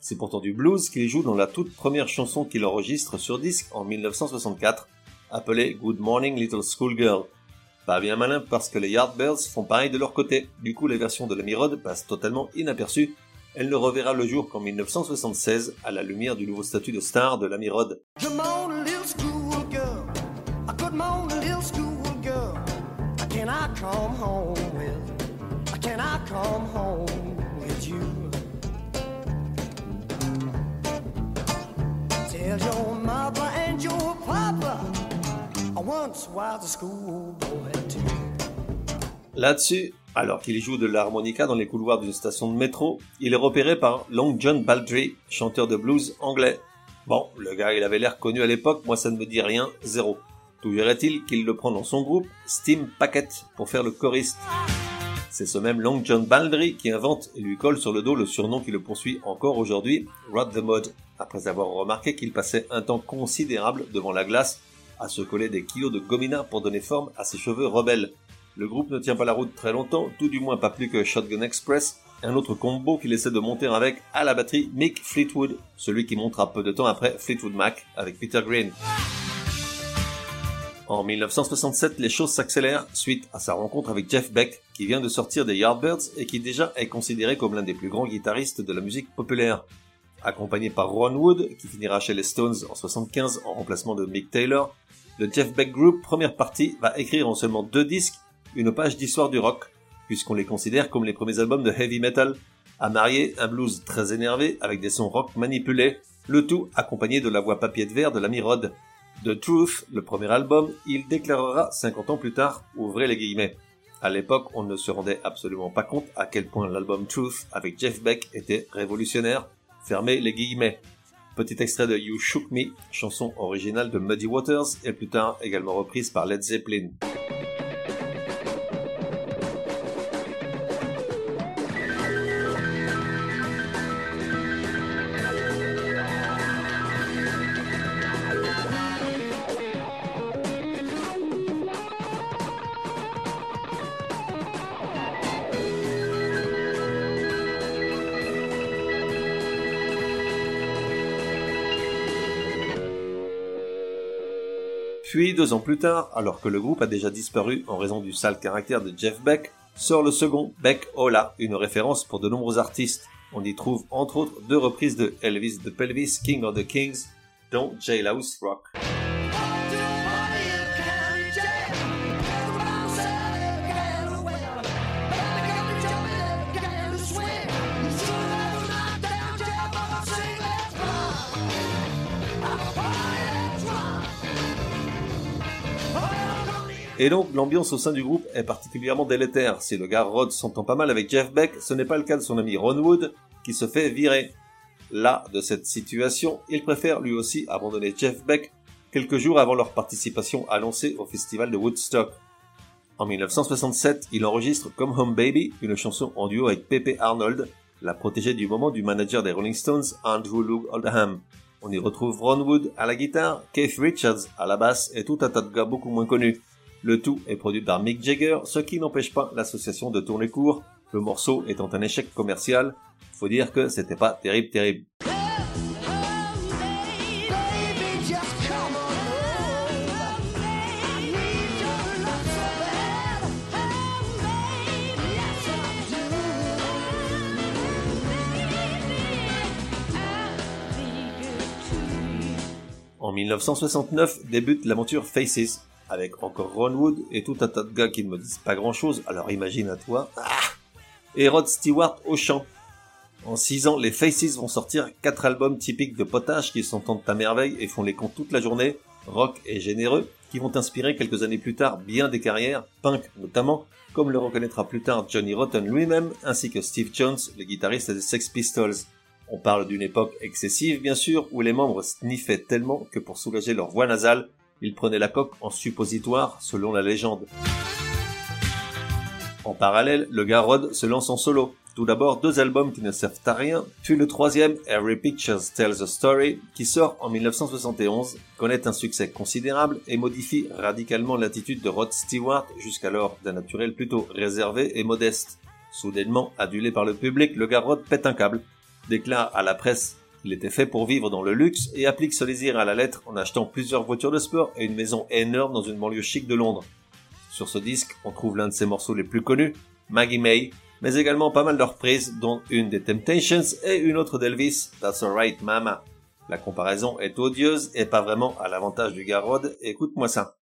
C'est 0.00 0.16
pourtant 0.16 0.38
du 0.38 0.52
blues 0.52 0.90
qu'il 0.90 1.08
joue 1.08 1.24
dans 1.24 1.34
la 1.34 1.48
toute 1.48 1.74
première 1.74 2.06
chanson 2.06 2.44
qu'il 2.44 2.64
enregistre 2.64 3.18
sur 3.18 3.40
disque 3.40 3.66
en 3.72 3.84
1964, 3.84 4.86
appelée 5.32 5.74
Good 5.74 5.98
Morning 5.98 6.36
Little 6.36 6.62
Schoolgirl. 6.62 7.24
Pas 7.86 8.00
bien 8.00 8.16
malin 8.16 8.40
parce 8.40 8.70
que 8.70 8.78
les 8.78 8.88
Yardbirds 8.88 9.40
font 9.52 9.62
pareil 9.62 9.90
de 9.90 9.98
leur 9.98 10.14
côté, 10.14 10.48
du 10.62 10.74
coup 10.74 10.86
les 10.86 10.96
versions 10.96 11.26
de 11.26 11.34
l'ami 11.34 11.54
Rod 11.54 11.82
passent 11.82 12.06
totalement 12.06 12.48
inaperçues. 12.54 13.14
Elle 13.54 13.68
ne 13.68 13.76
reverra 13.76 14.14
le 14.14 14.26
jour 14.26 14.48
qu'en 14.48 14.60
1976 14.60 15.74
à 15.84 15.90
la 15.90 16.02
lumière 16.02 16.34
du 16.34 16.46
nouveau 16.46 16.62
statut 16.62 16.92
de 16.92 17.00
star 17.00 17.38
de 17.38 17.46
l'ami 17.46 17.68
Rod. 17.68 18.00
Là-dessus, 39.34 39.94
alors 40.14 40.40
qu'il 40.42 40.62
joue 40.62 40.76
de 40.76 40.86
l'harmonica 40.86 41.46
dans 41.46 41.54
les 41.54 41.66
couloirs 41.66 41.98
d'une 41.98 42.12
station 42.12 42.52
de 42.52 42.56
métro, 42.56 43.00
il 43.20 43.32
est 43.32 43.36
repéré 43.36 43.78
par 43.78 44.04
Long 44.10 44.36
John 44.38 44.62
Baldry, 44.62 45.16
chanteur 45.30 45.66
de 45.66 45.76
blues 45.76 46.14
anglais. 46.20 46.60
Bon, 47.06 47.28
le 47.38 47.54
gars 47.54 47.72
il 47.72 47.82
avait 47.82 47.98
l'air 47.98 48.18
connu 48.18 48.42
à 48.42 48.46
l'époque, 48.46 48.84
moi 48.84 48.96
ça 48.96 49.10
ne 49.10 49.16
me 49.16 49.24
dit 49.24 49.40
rien, 49.40 49.70
zéro. 49.82 50.18
Tout 50.60 50.72
il 50.74 51.24
qu'il 51.24 51.44
le 51.44 51.56
prend 51.56 51.70
dans 51.70 51.84
son 51.84 52.02
groupe, 52.02 52.26
Steam 52.46 52.88
Packet, 52.98 53.46
pour 53.56 53.68
faire 53.68 53.82
le 53.82 53.90
choriste? 53.90 54.38
C'est 55.30 55.46
ce 55.46 55.58
même 55.58 55.80
Long 55.80 56.02
John 56.04 56.24
Baldry 56.26 56.76
qui 56.76 56.90
invente 56.90 57.30
et 57.34 57.40
lui 57.40 57.56
colle 57.56 57.78
sur 57.78 57.92
le 57.92 58.02
dos 58.02 58.14
le 58.14 58.26
surnom 58.26 58.60
qui 58.60 58.70
le 58.70 58.80
poursuit 58.80 59.20
encore 59.24 59.56
aujourd'hui, 59.58 60.06
Rod 60.32 60.52
the 60.52 60.62
Mod, 60.62 60.92
après 61.18 61.48
avoir 61.48 61.68
remarqué 61.68 62.14
qu'il 62.14 62.32
passait 62.32 62.66
un 62.70 62.82
temps 62.82 62.98
considérable 62.98 63.86
devant 63.92 64.12
la 64.12 64.24
glace 64.24 64.60
à 64.98 65.08
se 65.08 65.22
coller 65.22 65.48
des 65.48 65.64
kilos 65.64 65.92
de 65.92 65.98
gomina 65.98 66.44
pour 66.44 66.60
donner 66.60 66.80
forme 66.80 67.10
à 67.16 67.24
ses 67.24 67.38
cheveux 67.38 67.66
rebelles. 67.66 68.12
Le 68.56 68.68
groupe 68.68 68.90
ne 68.90 68.98
tient 68.98 69.16
pas 69.16 69.24
la 69.24 69.32
route 69.32 69.54
très 69.54 69.72
longtemps, 69.72 70.08
tout 70.18 70.28
du 70.28 70.40
moins 70.40 70.56
pas 70.56 70.70
plus 70.70 70.88
que 70.88 71.02
Shotgun 71.02 71.42
Express, 71.42 72.00
un 72.22 72.34
autre 72.34 72.54
combo 72.54 72.98
qu'il 72.98 73.12
essaie 73.12 73.30
de 73.30 73.40
monter 73.40 73.66
avec 73.66 74.02
à 74.12 74.24
la 74.24 74.34
batterie 74.34 74.70
Mick 74.74 75.02
Fleetwood, 75.02 75.56
celui 75.76 76.06
qui 76.06 76.16
montera 76.16 76.52
peu 76.52 76.62
de 76.62 76.72
temps 76.72 76.86
après 76.86 77.16
Fleetwood 77.18 77.54
Mac 77.54 77.84
avec 77.96 78.18
Peter 78.18 78.40
Green. 78.46 78.70
En 80.86 81.02
1967, 81.02 81.98
les 81.98 82.10
choses 82.10 82.32
s'accélèrent 82.32 82.86
suite 82.92 83.28
à 83.32 83.38
sa 83.38 83.54
rencontre 83.54 83.90
avec 83.90 84.10
Jeff 84.10 84.30
Beck, 84.32 84.60
qui 84.74 84.86
vient 84.86 85.00
de 85.00 85.08
sortir 85.08 85.46
des 85.46 85.56
Yardbirds 85.56 86.10
et 86.16 86.26
qui 86.26 86.40
déjà 86.40 86.72
est 86.76 86.88
considéré 86.88 87.38
comme 87.38 87.54
l'un 87.54 87.62
des 87.62 87.74
plus 87.74 87.88
grands 87.88 88.06
guitaristes 88.06 88.60
de 88.60 88.72
la 88.72 88.82
musique 88.82 89.08
populaire. 89.16 89.64
Accompagné 90.24 90.70
par 90.70 90.88
Ron 90.88 91.14
Wood, 91.14 91.56
qui 91.58 91.68
finira 91.68 92.00
chez 92.00 92.14
les 92.14 92.22
Stones 92.22 92.56
en 92.70 92.74
75 92.74 93.42
en 93.44 93.52
remplacement 93.54 93.94
de 93.94 94.06
Mick 94.06 94.30
Taylor, 94.30 94.74
le 95.18 95.30
Jeff 95.30 95.52
Beck 95.54 95.70
Group, 95.70 96.02
première 96.02 96.34
partie, 96.34 96.76
va 96.80 96.98
écrire 96.98 97.28
en 97.28 97.34
seulement 97.34 97.62
deux 97.62 97.84
disques 97.84 98.14
une 98.56 98.72
page 98.72 98.96
d'histoire 98.96 99.28
du 99.28 99.38
rock, 99.38 99.70
puisqu'on 100.06 100.34
les 100.34 100.44
considère 100.44 100.90
comme 100.90 101.04
les 101.04 101.12
premiers 101.12 101.38
albums 101.38 101.62
de 101.62 101.70
heavy 101.70 102.00
metal, 102.00 102.36
à 102.80 102.88
marier 102.88 103.34
un 103.38 103.48
blues 103.48 103.84
très 103.84 104.12
énervé 104.12 104.58
avec 104.60 104.80
des 104.80 104.90
sons 104.90 105.08
rock 105.08 105.36
manipulés, 105.36 105.98
le 106.26 106.46
tout 106.46 106.68
accompagné 106.74 107.20
de 107.20 107.28
la 107.28 107.40
voix 107.40 107.60
papier 107.60 107.86
de 107.86 107.92
verre 107.92 108.12
de 108.12 108.18
l'ami 108.18 108.40
Rod, 108.40 108.72
The 109.24 109.38
Truth, 109.38 109.86
le 109.92 110.02
premier 110.02 110.30
album, 110.30 110.70
il 110.86 111.06
déclarera 111.06 111.70
50 111.70 112.10
ans 112.10 112.16
plus 112.16 112.32
tard, 112.32 112.64
ouvrez 112.76 113.06
les 113.06 113.16
guillemets. 113.16 113.56
À 114.02 114.10
l'époque, 114.10 114.50
on 114.54 114.64
ne 114.64 114.76
se 114.76 114.90
rendait 114.90 115.20
absolument 115.24 115.70
pas 115.70 115.82
compte 115.82 116.06
à 116.16 116.26
quel 116.26 116.46
point 116.46 116.68
l'album 116.68 117.06
Truth 117.06 117.46
avec 117.52 117.78
Jeff 117.78 118.02
Beck 118.02 118.28
était 118.34 118.66
révolutionnaire, 118.72 119.48
fermez 119.84 120.20
les 120.20 120.32
guillemets. 120.32 120.80
Petit 121.36 121.56
extrait 121.60 121.86
de 121.86 121.96
You 121.96 122.18
Shook 122.18 122.50
Me, 122.50 122.72
chanson 122.92 123.34
originale 123.36 123.90
de 123.90 123.98
Muddy 123.98 124.26
Waters 124.26 124.66
et 124.84 124.92
plus 124.92 125.08
tard 125.08 125.38
également 125.42 125.74
reprise 125.74 126.10
par 126.10 126.26
Led 126.26 126.42
Zeppelin. 126.42 126.90
Puis, 155.14 155.32
deux 155.32 155.52
ans 155.52 155.60
plus 155.60 155.78
tard, 155.78 156.10
alors 156.16 156.40
que 156.40 156.48
le 156.48 156.60
groupe 156.60 156.82
a 156.82 156.88
déjà 156.88 157.08
disparu 157.08 157.64
en 157.68 157.76
raison 157.76 158.00
du 158.00 158.12
sale 158.12 158.40
caractère 158.40 158.80
de 158.80 158.92
Jeff 158.96 159.20
Beck, 159.20 159.52
sort 159.76 160.02
le 160.02 160.10
second 160.10 160.52
Beck 160.58 160.88
Ola, 160.96 161.36
une 161.38 161.54
référence 161.54 162.02
pour 162.02 162.18
de 162.18 162.28
nombreux 162.28 162.58
artistes. 162.58 163.06
On 163.32 163.44
y 163.44 163.54
trouve 163.54 163.84
entre 163.92 164.16
autres 164.16 164.34
deux 164.48 164.58
reprises 164.58 164.96
de 164.96 165.14
Elvis 165.22 165.58
the 165.64 165.70
Pelvis, 165.70 166.18
King 166.24 166.42
of 166.42 166.56
the 166.56 166.66
Kings, 166.66 167.04
dont 167.52 167.76
Jailhouse 167.78 168.38
Rock. 168.42 168.64
Et 187.00 187.10
donc, 187.10 187.34
l'ambiance 187.34 187.72
au 187.72 187.78
sein 187.78 187.90
du 187.90 188.04
groupe 188.04 188.24
est 188.34 188.44
particulièrement 188.44 189.04
délétère. 189.04 189.60
Si 189.62 189.76
le 189.76 189.88
gars 189.88 190.04
Rod 190.04 190.30
s'entend 190.30 190.62
pas 190.62 190.76
mal 190.76 190.90
avec 190.90 191.10
Jeff 191.10 191.32
Beck, 191.32 191.54
ce 191.60 191.74
n'est 191.74 191.84
pas 191.84 191.98
le 191.98 192.04
cas 192.04 192.16
de 192.16 192.22
son 192.22 192.38
ami 192.38 192.56
Ron 192.56 192.78
Wood, 192.78 193.12
qui 193.44 193.52
se 193.52 193.66
fait 193.66 193.90
virer. 193.90 194.32
Là, 194.92 195.24
de 195.32 195.40
cette 195.40 195.66
situation, 195.66 196.38
il 196.48 196.62
préfère 196.62 197.00
lui 197.00 197.12
aussi 197.12 197.46
abandonner 197.48 197.92
Jeff 197.96 198.24
Beck 198.24 198.52
quelques 198.92 199.18
jours 199.18 199.40
avant 199.40 199.54
leur 199.54 199.72
participation 199.72 200.48
annoncée 200.48 200.94
au 200.96 201.04
festival 201.04 201.50
de 201.50 201.56
Woodstock. 201.56 202.12
En 202.98 203.06
1967, 203.06 204.06
il 204.12 204.24
enregistre 204.24 204.70
Come 204.76 204.96
Home 204.96 205.16
Baby, 205.16 205.52
une 205.62 205.74
chanson 205.74 206.12
en 206.14 206.28
duo 206.28 206.46
avec 206.46 206.68
Pepe 206.68 206.96
Arnold, 207.00 207.48
la 207.82 207.94
protégée 207.94 208.34
du 208.34 208.46
moment 208.46 208.70
du 208.70 208.84
manager 208.84 209.24
des 209.24 209.32
Rolling 209.32 209.52
Stones, 209.52 209.82
Andrew 210.04 210.42
Lou 210.42 210.68
Oldham. 210.70 211.20
On 211.60 211.72
y 211.72 211.78
retrouve 211.78 212.22
Ron 212.22 212.42
Wood 212.42 212.70
à 212.76 212.86
la 212.86 212.94
guitare, 212.94 213.42
Keith 213.52 213.78
Richards 213.78 214.28
à 214.38 214.46
la 214.46 214.56
basse 214.56 214.92
et 214.94 215.04
tout 215.04 215.18
un 215.22 215.28
tas 215.28 215.42
de 215.42 215.52
gars 215.52 215.64
beaucoup 215.64 215.90
moins 215.90 216.06
connus. 216.06 216.40
Le 216.86 217.00
tout 217.00 217.18
est 217.26 217.36
produit 217.36 217.62
par 217.62 217.82
Mick 217.82 218.04
Jagger, 218.04 218.40
ce 218.44 218.58
qui 218.58 218.78
n'empêche 218.78 219.14
pas 219.14 219.32
l'association 219.34 219.90
de 219.90 220.02
tourner 220.02 220.28
court, 220.28 220.62
le 220.92 221.00
morceau 221.00 221.42
étant 221.48 221.70
un 221.72 221.80
échec 221.80 222.12
commercial. 222.12 222.74
Faut 223.14 223.26
dire 223.26 223.52
que 223.52 223.68
c'était 223.70 223.96
pas 223.96 224.12
terrible 224.12 224.50
terrible. 224.50 224.84
En 242.98 243.12
1969 243.12 244.26
débute 244.26 244.66
l'aventure 244.66 245.06
Faces, 245.06 245.62
avec 245.88 246.22
encore 246.22 246.52
Ron 246.52 246.74
Wood 246.74 246.98
et 247.10 247.24
tout 247.24 247.36
un 247.40 247.48
tas 247.48 247.62
de 247.62 247.72
gars 247.72 247.88
qui 247.88 248.04
ne 248.04 248.10
me 248.10 248.18
disent 248.18 248.38
pas 248.38 248.54
grand 248.54 248.72
chose, 248.72 249.02
alors 249.06 249.30
imagine 249.30 249.68
à 249.68 249.76
toi. 249.76 250.10
Ah 250.16 250.40
et 251.16 251.28
Rod 251.28 251.48
Stewart 251.48 252.00
au 252.04 252.16
chant. 252.16 252.44
En 253.24 253.36
6 253.36 253.68
ans, 253.68 253.78
les 253.78 253.90
Faces 253.90 254.36
vont 254.36 254.48
sortir 254.48 254.90
4 255.02 255.24
albums 255.24 255.58
typiques 255.58 255.96
de 255.96 256.04
potage 256.04 256.52
qui 256.52 256.62
s'entendent 256.62 257.02
à 257.06 257.14
merveille 257.14 257.56
et 257.58 257.68
font 257.68 257.82
les 257.82 257.94
comptes 257.94 258.14
toute 258.14 258.32
la 258.32 258.40
journée, 258.40 258.76
rock 259.06 259.40
et 259.46 259.60
généreux, 259.60 260.10
qui 260.30 260.38
vont 260.38 260.54
inspirer 260.56 260.96
quelques 260.96 261.22
années 261.22 261.38
plus 261.38 261.54
tard 261.54 261.78
bien 261.78 262.08
des 262.08 262.20
carrières, 262.20 262.64
punk 262.82 263.02
notamment, 263.16 263.64
comme 263.92 264.10
le 264.10 264.18
reconnaîtra 264.18 264.68
plus 264.68 264.82
tard 264.82 265.06
Johnny 265.08 265.32
Rotten 265.32 265.64
lui-même, 265.64 266.10
ainsi 266.24 266.50
que 266.50 266.60
Steve 266.60 266.90
Jones, 266.92 267.18
le 267.38 267.44
guitariste 267.44 267.92
des 267.92 268.00
Sex 268.00 268.28
Pistols. 268.28 268.74
On 269.28 269.38
parle 269.38 269.66
d'une 269.66 269.82
époque 269.82 270.12
excessive 270.20 270.82
bien 270.82 270.94
sûr, 270.94 271.28
où 271.30 271.40
les 271.40 271.52
membres 271.52 271.82
sniffaient 271.82 272.38
tellement 272.38 272.86
que 272.90 272.98
pour 272.98 273.16
soulager 273.16 273.54
leur 273.54 273.70
voix 273.70 273.86
nasale, 273.86 274.28
il 274.62 274.74
prenait 274.74 274.98
la 274.98 275.08
coque 275.08 275.32
en 275.40 275.50
suppositoire, 275.50 276.38
selon 276.40 276.72
la 276.72 276.82
légende. 276.82 277.26
En 279.44 279.52
parallèle, 279.52 280.08
le 280.10 280.24
gars 280.24 280.40
Rod 280.40 280.72
se 280.72 280.86
lance 280.86 281.10
en 281.10 281.16
solo. 281.16 281.54
Tout 281.74 281.84
d'abord, 281.84 282.20
deux 282.20 282.38
albums 282.38 282.72
qui 282.72 282.82
ne 282.82 282.92
servent 282.92 283.18
à 283.26 283.34
rien, 283.34 283.64
puis 283.82 283.96
le 283.96 284.06
troisième, 284.06 284.56
Every 284.66 284.96
Picture 284.96 285.40
Tells 285.54 285.82
a 285.82 285.86
Story, 285.86 286.38
qui 286.54 286.64
sort 286.64 286.96
en 287.00 287.10
1971, 287.10 288.16
connaît 288.38 288.68
un 288.68 288.72
succès 288.72 289.10
considérable 289.10 289.80
et 289.88 289.96
modifie 289.96 290.46
radicalement 290.56 291.16
l'attitude 291.16 291.62
de 291.62 291.68
Rod 291.68 291.92
Stewart, 291.92 292.46
jusqu'alors 292.58 293.18
d'un 293.24 293.32
naturel 293.32 293.74
plutôt 293.74 294.06
réservé 294.14 294.78
et 294.78 294.84
modeste. 294.84 295.38
Soudainement, 295.72 296.32
adulé 296.38 296.70
par 296.70 296.84
le 296.84 296.94
public, 296.94 297.34
le 297.34 297.48
gars 297.48 297.64
pète 297.88 298.06
un 298.06 298.14
câble, 298.14 298.40
déclare 298.88 299.34
à 299.34 299.42
la 299.42 299.54
presse 299.54 299.96
qu'il 300.24 300.32
était 300.32 300.48
fait 300.48 300.64
pour 300.64 300.86
vivre 300.86 301.10
dans 301.10 301.22
le 301.22 301.34
luxe 301.34 301.68
et 301.74 301.84
applique 301.84 302.14
ce 302.14 302.24
désir 302.24 302.56
à 302.56 302.64
la 302.64 302.74
lettre 302.74 303.02
en 303.04 303.14
achetant 303.14 303.44
plusieurs 303.44 303.84
voitures 303.84 304.10
de 304.10 304.18
sport 304.18 304.50
et 304.56 304.64
une 304.64 304.74
maison 304.74 305.06
énorme 305.10 305.52
dans 305.52 305.60
une 305.60 305.76
banlieue 305.76 306.00
chic 306.00 306.26
de 306.26 306.34
Londres. 306.34 306.64
Sur 307.30 307.46
ce 307.46 307.58
disque, 307.58 307.94
on 308.06 308.10
trouve 308.10 308.38
l'un 308.38 308.48
de 308.48 308.54
ses 308.54 308.64
morceaux 308.64 308.94
les 308.94 309.04
plus 309.04 309.20
connus, 309.20 309.52
Maggie 309.90 310.16
May, 310.16 310.50
mais 310.80 310.94
également 310.94 311.30
pas 311.30 311.44
mal 311.44 311.58
de 311.58 311.62
reprises, 311.62 312.14
dont 312.22 312.40
une 312.48 312.70
des 312.70 312.82
Temptations 312.82 313.42
et 313.64 313.76
une 313.76 313.98
autre 313.98 314.18
d'Elvis, 314.18 314.70
That's 314.80 315.02
Alright 315.02 315.42
Mama. 315.42 315.84
La 316.30 316.38
comparaison 316.38 316.98
est 317.00 317.18
odieuse 317.18 317.70
et 317.74 317.84
pas 317.84 318.00
vraiment 318.00 318.34
à 318.40 318.48
l'avantage 318.48 318.94
du 318.94 319.04
Garrod, 319.04 319.54
écoute-moi 319.60 320.08
ça. 320.08 320.38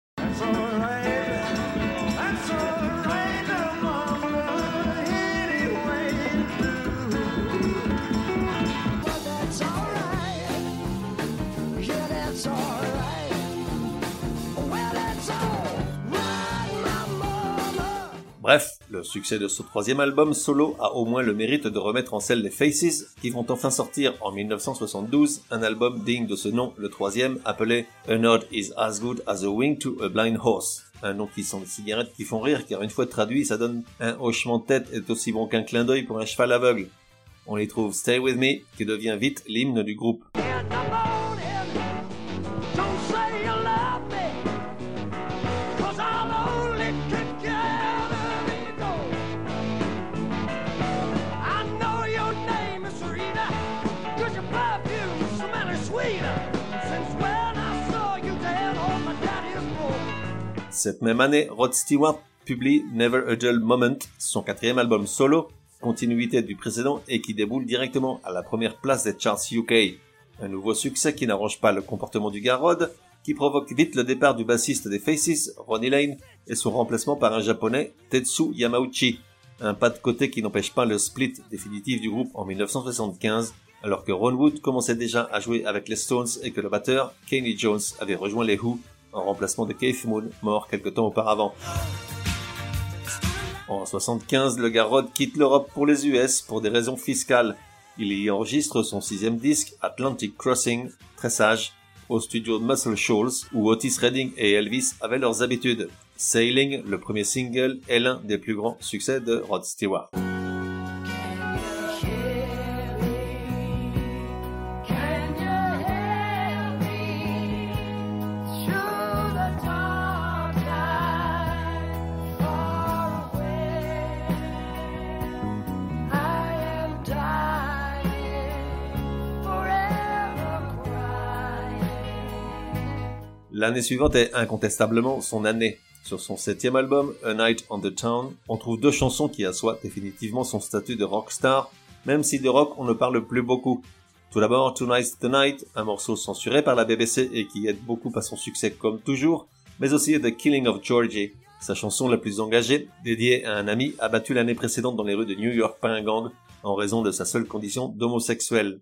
Le 18.93 19.03
succès 19.03 19.39
de 19.39 19.49
ce 19.49 19.63
troisième 19.63 20.01
album 20.01 20.35
solo 20.35 20.77
a 20.79 20.93
au 20.95 21.07
moins 21.07 21.23
le 21.23 21.33
mérite 21.33 21.67
de 21.67 21.79
remettre 21.79 22.13
en 22.13 22.21
scène 22.21 22.41
les 22.41 22.51
Faces, 22.51 23.07
qui 23.23 23.31
vont 23.31 23.47
enfin 23.49 23.71
sortir 23.71 24.13
en 24.21 24.33
1972 24.33 25.41
un 25.51 25.63
album 25.63 26.01
digne 26.01 26.27
de 26.27 26.37
ce 26.37 26.49
nom, 26.49 26.75
le 26.77 26.91
troisième, 26.91 27.39
appelé 27.47 27.87
A 28.07 28.19
Nod 28.19 28.47
is 28.53 28.71
as 28.77 29.01
good 29.01 29.23
as 29.27 29.45
a 29.45 29.49
wing 29.49 29.79
to 29.79 29.97
a 30.03 30.11
blind 30.11 30.37
horse. 30.43 30.85
Un 31.03 31.15
nom 31.15 31.27
qui 31.27 31.43
sont 31.43 31.61
des 31.61 31.67
cigarettes 31.67 32.13
qui 32.15 32.25
font 32.25 32.41
rire, 32.41 32.67
car 32.67 32.83
une 32.83 32.91
fois 32.91 33.07
traduit, 33.07 33.47
ça 33.47 33.57
donne 33.57 33.83
un 33.99 34.15
hochement 34.21 34.59
de 34.59 34.67
tête 34.67 34.89
est 34.93 35.09
aussi 35.09 35.33
bon 35.33 35.47
qu'un 35.47 35.63
clin 35.63 35.85
d'œil 35.85 36.03
pour 36.03 36.21
un 36.21 36.27
cheval 36.27 36.53
aveugle. 36.53 36.89
On 37.47 37.57
y 37.57 37.67
trouve 37.67 37.95
Stay 37.95 38.19
With 38.19 38.37
Me, 38.37 38.61
qui 38.77 38.85
devient 38.85 39.17
vite 39.19 39.43
l'hymne 39.49 39.83
du 39.83 39.95
groupe. 39.95 40.23
Cette 60.83 61.01
même 61.01 61.21
année, 61.21 61.47
Rod 61.49 61.75
Stewart 61.75 62.19
publie 62.45 62.83
Never 62.93 63.23
a 63.29 63.37
Dull 63.37 63.61
Moment, 63.61 63.99
son 64.19 64.43
quatrième 64.43 64.79
album 64.79 65.07
solo, 65.07 65.49
continuité 65.81 66.43
du 66.43 66.57
précédent 66.57 67.05
et 67.07 67.21
qui 67.21 67.35
déboule 67.35 67.67
directement 67.67 68.21
à 68.25 68.33
la 68.33 68.43
première 68.43 68.75
place 68.79 69.05
des 69.05 69.15
charts 69.17 69.39
UK. 69.53 70.01
Un 70.41 70.49
nouveau 70.49 70.75
succès 70.75 71.15
qui 71.15 71.25
n'arrange 71.25 71.61
pas 71.61 71.71
le 71.71 71.83
comportement 71.83 72.33
du 72.33 72.41
gars 72.41 72.57
Rod, 72.57 72.93
qui 73.23 73.33
provoque 73.33 73.71
vite 73.73 73.95
le 73.95 74.03
départ 74.03 74.35
du 74.35 74.45
bassiste 74.45 74.89
des 74.89 74.99
Faces, 74.99 75.55
Ronnie 75.57 75.89
Lane, 75.89 76.17
et 76.49 76.57
son 76.57 76.73
remplacement 76.73 77.15
par 77.15 77.33
un 77.33 77.43
japonais, 77.43 77.93
Tetsu 78.11 78.53
Yamauchi. 78.53 79.21
Un 79.61 79.75
pas 79.75 79.89
de 79.91 79.99
côté 79.99 80.31
qui 80.31 80.43
n'empêche 80.43 80.73
pas 80.73 80.85
le 80.85 80.99
split 80.99 81.35
définitif 81.49 82.01
du 82.01 82.11
groupe 82.11 82.33
en 82.35 82.45
1975, 82.45 83.55
alors 83.85 84.03
que 84.03 84.11
Ron 84.11 84.33
Wood 84.33 84.61
commençait 84.61 84.97
déjà 84.97 85.29
à 85.33 85.39
jouer 85.39 85.65
avec 85.65 85.89
les 85.89 85.95
Stones 85.95 86.27
et 86.43 86.51
que 86.51 86.61
le 86.61 86.69
batteur, 86.69 87.15
Kenny 87.29 87.57
Jones, 87.57 87.81
avait 88.01 88.17
rejoint 88.17 88.45
les 88.45 88.59
Who 88.59 88.81
en 89.13 89.25
remplacement 89.25 89.67
de 89.67 89.73
Keith 89.73 90.05
Moon, 90.05 90.25
mort 90.43 90.69
quelque 90.69 90.89
temps 90.89 91.07
auparavant. 91.07 91.55
En 93.69 93.87
75, 93.87 94.59
le 94.59 94.69
gars 94.69 94.85
Rod 94.85 95.13
quitte 95.13 95.37
l'Europe 95.37 95.71
pour 95.73 95.87
les 95.87 96.07
US 96.07 96.43
pour 96.43 96.61
des 96.61 96.69
raisons 96.69 96.97
fiscales. 96.97 97.57
Il 97.99 98.13
y 98.13 98.31
enregistre 98.31 98.83
son 98.83 99.01
sixième 99.01 99.37
disque, 99.37 99.75
Atlantic 99.81 100.37
Crossing, 100.37 100.91
très 101.17 101.31
sage, 101.31 101.73
au 102.09 102.21
studio 102.21 102.59
Muscle 102.59 102.97
Shoals, 102.97 103.49
où 103.53 103.71
Otis 103.71 103.97
Redding 104.01 104.33
et 104.37 104.53
Elvis 104.53 104.93
avaient 105.01 105.19
leurs 105.19 105.43
habitudes. 105.43 105.89
Sailing, 106.17 106.83
le 106.85 107.01
premier 107.01 107.25
single, 107.25 107.81
est 107.89 108.01
l'un 108.01 108.21
des 108.25 108.39
plus 108.39 108.55
grands 108.55 108.77
succès 108.81 109.21
de 109.21 109.37
Rod 109.37 109.65
Stewart. 109.65 110.11
L'année 133.63 133.81
suivante 133.81 134.17
est 134.17 134.35
incontestablement 134.35 135.21
son 135.21 135.45
année. 135.45 135.79
Sur 136.03 136.21
son 136.21 136.37
septième 136.37 136.75
album, 136.75 137.15
A 137.25 137.33
Night 137.33 137.65
on 137.71 137.79
the 137.79 137.95
Town, 137.95 138.35
on 138.49 138.57
trouve 138.57 138.81
deux 138.81 138.91
chansons 138.91 139.29
qui 139.29 139.45
assoient 139.45 139.79
définitivement 139.85 140.43
son 140.43 140.59
statut 140.59 140.97
de 140.97 141.05
rockstar, 141.05 141.71
même 142.05 142.25
si 142.25 142.41
de 142.41 142.49
rock 142.49 142.75
on 142.79 142.85
ne 142.85 142.93
parle 142.93 143.25
plus 143.25 143.43
beaucoup. 143.43 143.81
Tout 144.33 144.41
d'abord, 144.41 144.75
Tonight's 144.75 145.17
the 145.21 145.27
Night, 145.27 145.65
un 145.77 145.85
morceau 145.85 146.17
censuré 146.17 146.63
par 146.63 146.75
la 146.75 146.85
BBC 146.85 147.31
et 147.33 147.47
qui 147.47 147.69
aide 147.69 147.79
beaucoup 147.85 148.11
à 148.17 148.21
son 148.21 148.35
succès 148.35 148.73
comme 148.73 148.99
toujours, 148.99 149.47
mais 149.79 149.93
aussi 149.93 150.21
The 150.21 150.37
Killing 150.37 150.67
of 150.67 150.83
Georgie, 150.83 151.31
sa 151.61 151.77
chanson 151.77 152.09
la 152.09 152.19
plus 152.19 152.41
engagée, 152.41 152.89
dédiée 153.05 153.45
à 153.45 153.55
un 153.55 153.69
ami 153.69 153.95
abattu 154.01 154.35
l'année 154.35 154.57
précédente 154.57 154.97
dans 154.97 155.05
les 155.05 155.15
rues 155.15 155.25
de 155.25 155.37
New 155.37 155.53
York 155.53 155.77
par 155.81 155.93
un 155.93 156.03
gang 156.03 156.33
en 156.65 156.75
raison 156.75 157.03
de 157.03 157.13
sa 157.13 157.25
seule 157.25 157.45
condition 157.45 157.87
d'homosexuel. 157.87 158.81